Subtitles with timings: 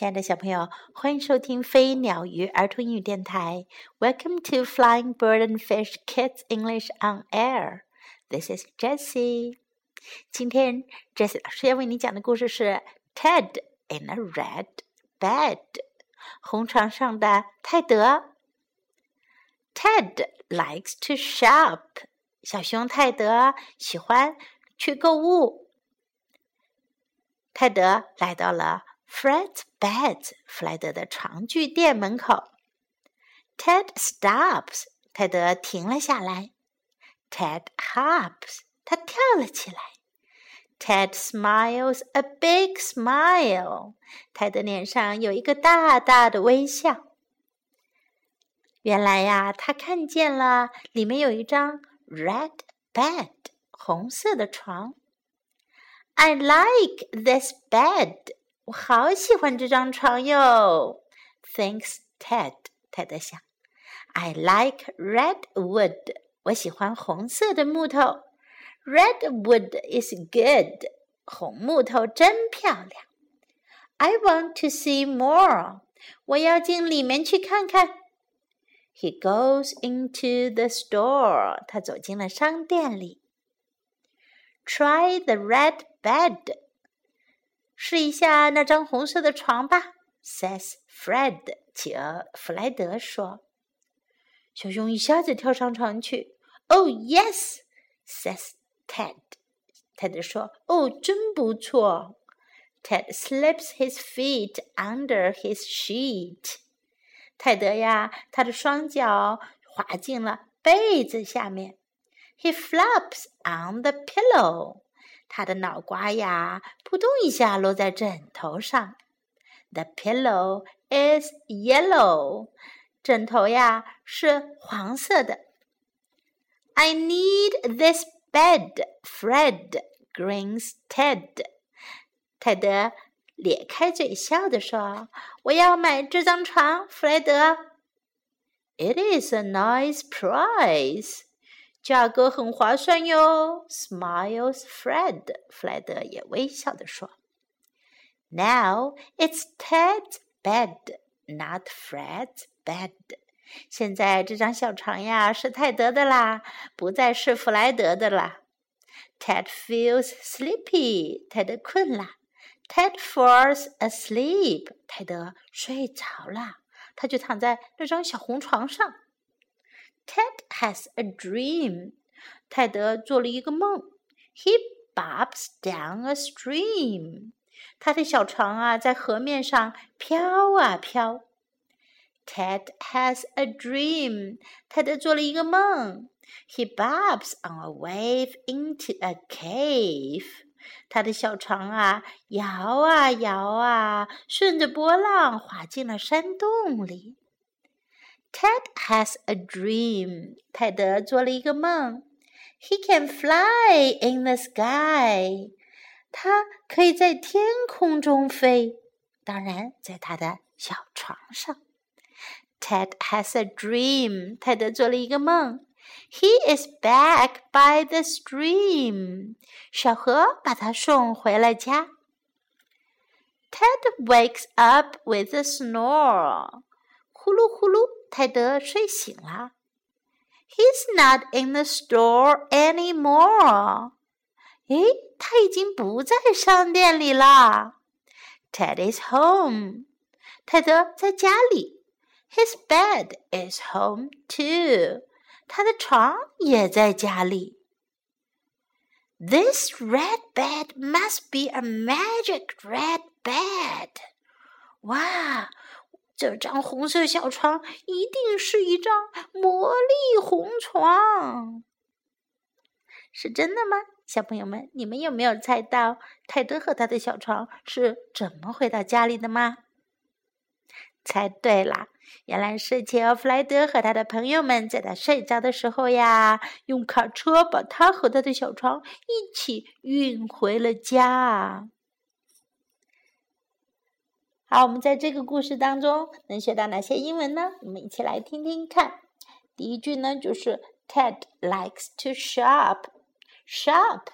[0.00, 3.66] 亲爱的小朋友，欢迎收听飞鸟鱼儿童英语电台。
[3.98, 7.82] Welcome to Flying Bird and Fish Kids English on Air.
[8.30, 9.58] This is Jessie.
[10.30, 10.84] 今天
[11.14, 12.80] Jessie 老师要为你讲的故事是
[13.14, 14.68] Ted in a Red
[15.20, 15.58] Bed。
[16.40, 18.32] 红床上的泰德。
[19.74, 21.82] Ted likes to shop.
[22.42, 24.34] 小熊泰德喜欢
[24.78, 25.68] 去购物。
[27.52, 32.51] 泰德来到了 Fred's bed，弗莱德的床具店门口。
[33.57, 34.83] Ted stops，
[35.13, 36.51] 泰德停了下来。
[37.29, 39.77] Ted hops，他跳了起来。
[40.77, 43.95] Ted smiles a big smile，
[44.33, 47.05] 泰德脸上有一个大大的微笑。
[48.81, 52.59] 原来呀，他看见了里面有一张 red
[52.93, 53.31] bed，
[53.71, 54.93] 红色的床。
[56.15, 58.17] I like this bed.
[58.69, 61.03] 我好喜欢这张床哟。
[61.53, 62.55] Thanks, Ted.
[62.91, 63.39] 泰德想。
[64.13, 66.15] I like red wood.
[66.43, 68.23] 我喜欢红色的木头。
[68.85, 70.85] Red wood is good.
[71.25, 73.05] 红木头真漂亮。
[73.97, 75.81] I want to see more.
[76.25, 77.89] 我要进里面去看看。
[78.95, 81.63] He goes into the store.
[81.67, 83.21] 他走进了商店里。
[84.65, 86.57] Try the red bed.
[87.82, 91.40] 试一下那张红色的床吧，says Fred。
[91.74, 93.40] 企鹅弗莱德说。
[94.52, 96.34] 小熊一下子跳上床去。
[96.66, 97.60] Oh yes,
[98.06, 98.50] says
[98.86, 99.16] Ted。
[99.96, 102.16] 泰德说：“哦，真不错。”
[102.84, 106.56] Ted slips his feet under his sheet。
[107.38, 111.78] 泰德呀，他的双脚滑进了被子下面。
[112.38, 114.82] He flops on the pillow。
[115.30, 118.96] 他的脑瓜呀，扑通一下落在枕头上。
[119.72, 122.48] The pillow is yellow，
[123.02, 125.38] 枕头呀是黄色的。
[126.74, 131.44] I need this bed，Fred grins Ted。
[132.40, 132.92] 泰德
[133.36, 135.08] 咧开嘴笑着说
[135.44, 137.56] ：“我要买这张床，弗莱德。”
[138.76, 141.20] It is a nice price。
[141.82, 147.10] 价格很划算哟，Smiles Fred，弗莱德也微笑地说。
[148.28, 150.76] Now it's Ted's bed,
[151.26, 152.92] not Fred's bed。
[153.68, 156.42] 现在这张小床呀是泰德的啦，
[156.76, 158.42] 不再是弗莱德的啦。
[159.18, 162.10] Ted feels sleepy，泰德困了。
[162.68, 166.58] Ted falls asleep，泰德睡着了，
[166.94, 168.94] 他就躺在那张小红床上。
[170.09, 171.93] Ted has a dream.
[172.49, 173.83] 泰德做了一个梦。
[174.35, 174.51] He
[174.93, 177.31] bobs down a stream.
[177.79, 181.21] 他的小船啊，在河面上飘啊飘。
[182.25, 184.37] Ted has a dream.
[184.69, 186.09] 泰德做了一个梦。
[186.49, 190.25] He bobs on a wave into a cave.
[190.89, 197.15] 他的小船啊，摇啊摇啊，顺着波浪滑进了山洞里。
[198.31, 200.35] Ted has a dream.
[200.51, 202.03] 泰德做了一个梦。
[202.59, 205.51] He can fly in the sky.
[206.11, 208.75] 他可以在天空中飞，
[209.23, 211.57] 当然在他的小床上。
[212.59, 214.37] Ted has a dream.
[214.39, 215.65] 泰德做了一个梦。
[216.11, 219.35] He is back by the stream.
[219.71, 221.89] 小河把他送回了家。
[223.51, 226.61] Ted wakes up with a snore.
[227.13, 227.98] 呼噜呼噜。
[228.09, 229.51] 泰德睡醒了。
[230.49, 233.91] He's not in the store anymore。
[234.67, 234.83] 诶，
[235.17, 237.79] 他已经不在商店里啦。
[238.51, 239.85] Ted is home。
[240.45, 241.83] 泰德在家里。
[242.31, 245.03] His bed is home too。
[245.47, 247.59] 他的床也在家里。
[249.19, 253.89] This red bed must be a magic red bed。
[254.81, 255.49] 哇！
[256.20, 261.64] 这张红色小床一定是一张魔力红床，
[263.10, 263.78] 是真的吗？
[264.06, 265.96] 小朋友们，你们有没有猜到
[266.26, 269.56] 泰德和他的小床是怎么回到家里的吗？
[271.02, 271.86] 猜对了，
[272.26, 281.70] 原来是切尔弗莱德和他的朋友们在他睡着的时候呀，用卡车把他和他的小床一起运回了家。
[284.52, 287.52] 好，我们在这个故事当中能学到哪些英文呢？
[287.62, 288.94] 我们一起来听听看。
[289.54, 292.86] 第一句呢，就是 Ted likes to shop。
[293.46, 294.06] shop，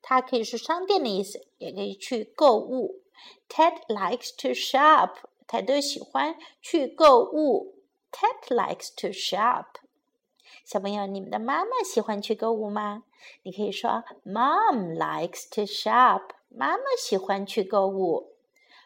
[0.00, 3.02] 它可以是商店的意思，也可以去购物。
[3.46, 5.16] Ted likes to shop.
[5.46, 7.74] 泰德喜欢去购物。
[8.10, 9.66] Ted likes to shop.
[10.64, 13.04] 小朋友，你们的妈妈喜欢去购物吗？
[13.42, 16.22] 你可以说，Mom likes to shop。
[16.48, 18.30] 妈妈喜欢去购物。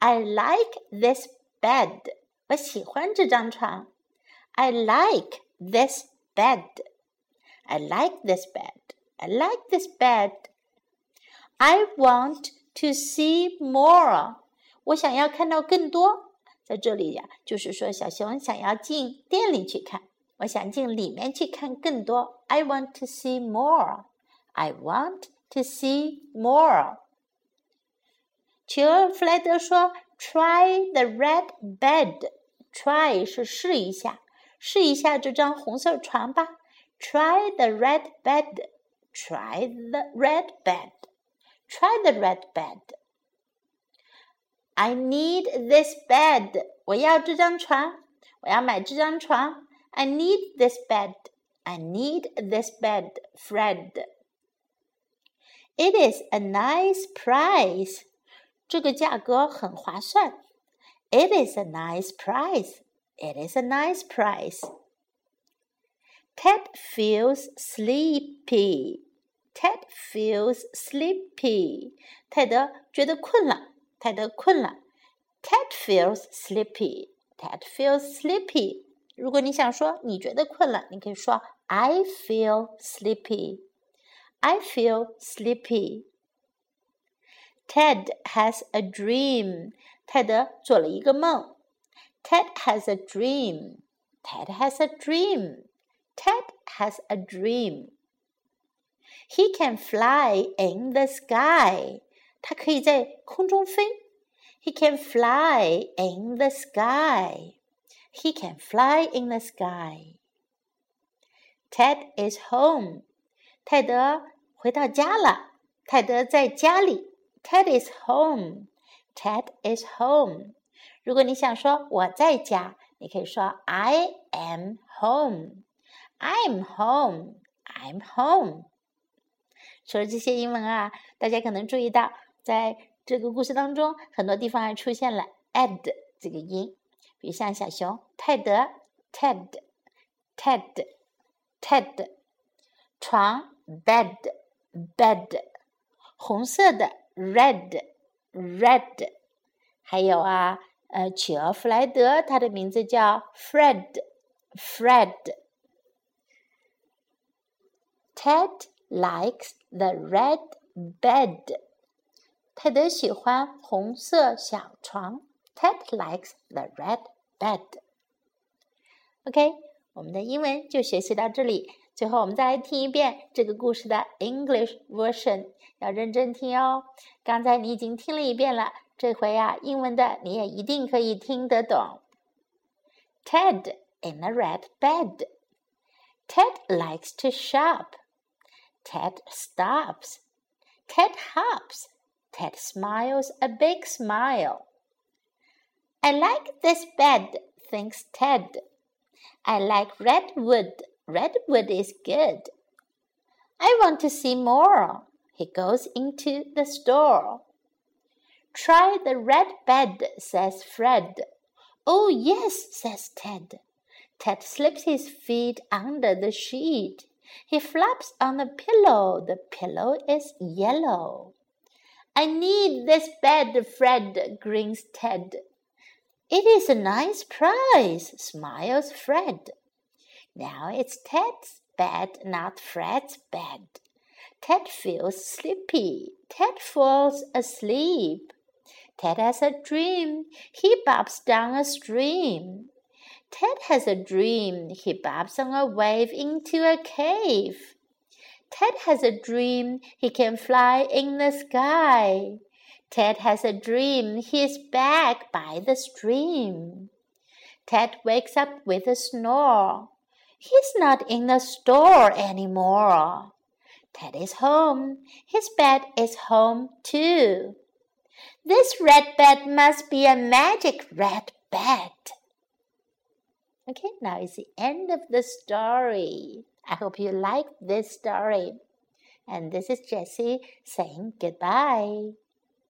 [0.00, 1.28] I like this
[1.60, 2.00] bed
[2.48, 3.86] 我喜欢这张床
[4.52, 6.64] I like this bed
[7.64, 10.32] I like this bed I like this bed
[11.56, 14.36] I want to see more
[14.84, 20.02] 我想要看到更多在这里呀，就是说小熊想要进店里去看。
[20.38, 22.42] 我想进里面去看更多。
[22.48, 24.04] I want to see more.
[24.52, 26.98] I want to see more.
[28.70, 32.30] 企鹅弗莱德说：“Try the red bed.
[32.72, 34.20] Try 是试一下，
[34.58, 36.58] 试一下这张红色床吧。
[36.98, 38.68] Try the red bed.
[39.12, 40.92] Try the red bed.
[41.68, 42.80] Try the red bed.
[44.74, 46.66] I need this bed.
[46.84, 48.04] 我要这张床，
[48.40, 49.66] 我要买这张床。
[49.90, 51.14] I need this bed.
[51.62, 53.92] I need this bed, Fred.
[55.76, 58.02] It is a nice price.
[58.70, 60.42] 这个价格很划算。
[61.10, 62.80] It is a nice price.
[63.16, 64.60] It is a nice price.
[66.34, 69.02] Ted feels sleepy.
[69.54, 71.94] Ted feels sleepy.
[72.28, 73.68] 泰德觉得困了。
[73.98, 74.80] 泰德困了。
[75.42, 77.10] Ted feels sleepy.
[77.38, 78.84] Ted feels sleepy.
[79.14, 83.60] 如果你想说你觉得困了，你可以说 I feel sleepy.
[84.40, 86.04] I feel sleepy.
[87.70, 89.72] Ted has a dream.
[90.06, 91.56] 泰德做了一个梦。
[92.22, 93.78] Ted has a dream.
[94.22, 95.64] Ted has a dream.
[96.16, 96.44] Ted
[96.78, 97.90] has a dream.
[99.28, 102.00] He can fly in the sky.
[102.40, 103.82] 他可以在空中飞。
[104.62, 107.54] He can fly in the sky.
[108.12, 110.16] He can fly in the sky.
[111.70, 113.02] Ted is home.
[113.64, 114.22] 泰德
[114.54, 115.52] 回到家了。
[115.84, 117.09] 泰德在家里。
[117.43, 118.67] Ted is home.
[119.15, 120.53] Ted is home.
[121.03, 125.63] 如果你想说我在家，你可以说 I am home.
[126.19, 127.35] I'm home.
[127.65, 128.65] I'm home.
[129.85, 132.11] 说了这些英文啊，大家可能注意到，
[132.43, 135.81] 在这个故事当中，很多地方还出现了 ed
[136.19, 136.75] 这个音。
[137.19, 138.69] 比如像小熊泰德
[139.11, 139.49] Ted
[140.37, 140.85] Ted
[141.59, 142.09] Ted
[142.99, 144.17] 床 bed
[144.95, 145.43] bed
[146.15, 147.82] 红色的 red
[148.32, 149.12] red
[149.82, 153.86] 还有啊呃企鹅弗莱德他的名字叫 Fred
[154.54, 155.14] Fred
[158.14, 160.40] Ted likes the red
[161.00, 161.60] bed
[162.54, 165.22] 泰德喜欢红色小床
[165.54, 167.00] Ted likes the red
[167.38, 167.60] bed.
[169.24, 169.54] OK，
[169.94, 171.70] 我们的英文就学习到这里。
[172.00, 176.84] 最后，我们再来听一遍这个故事的 English version，要认真听哦。
[177.24, 182.00] 刚才你已经听了一遍了，这回啊，英文的你也一定可以听得懂。
[183.24, 185.26] Ted in a red bed.
[186.28, 187.96] Ted likes to shop.
[188.84, 190.18] Ted stops.
[190.86, 191.88] Ted hops.
[192.30, 194.66] Ted smiles a big smile.
[196.02, 197.40] I like this bed,
[197.70, 198.60] thinks Ted.
[199.42, 200.74] I like redwood.
[201.07, 202.49] Redwood is good.
[203.59, 205.03] I want to see more.
[205.35, 207.41] He goes into the store.
[208.53, 211.15] Try the red bed, says Fred.
[211.87, 213.59] Oh, yes, says Ted.
[214.19, 217.05] Ted slips his feet under the sheet.
[217.45, 219.25] He flaps on the pillow.
[219.25, 221.33] The pillow is yellow.
[222.15, 225.37] I need this bed, Fred, grins Ted.
[226.29, 229.51] It is a nice prize, smiles Fred.
[230.35, 233.67] Now it's Ted's bed, not Fred's bed.
[234.41, 236.13] Ted feels sleepy.
[236.29, 238.33] Ted falls asleep.
[238.97, 240.25] Ted has a dream.
[240.51, 242.69] He bobs down a stream.
[243.29, 244.69] Ted has a dream.
[244.69, 247.75] He bobs on a wave into a cave.
[248.49, 249.79] Ted has a dream.
[249.97, 252.39] He can fly in the sky.
[252.89, 256.89] Ted has a dream He is back by the stream.
[257.65, 259.89] Ted wakes up with a snore.
[260.43, 263.31] He's not in the store anymore.
[263.93, 264.97] Ted is home.
[265.23, 267.55] His bed is home too.
[268.43, 271.91] This red bed must be a magic red bed.
[273.69, 276.43] Okay, now it's the end of the story.
[276.67, 278.53] I hope you liked this story.
[279.27, 282.13] And this is Jessie saying goodbye.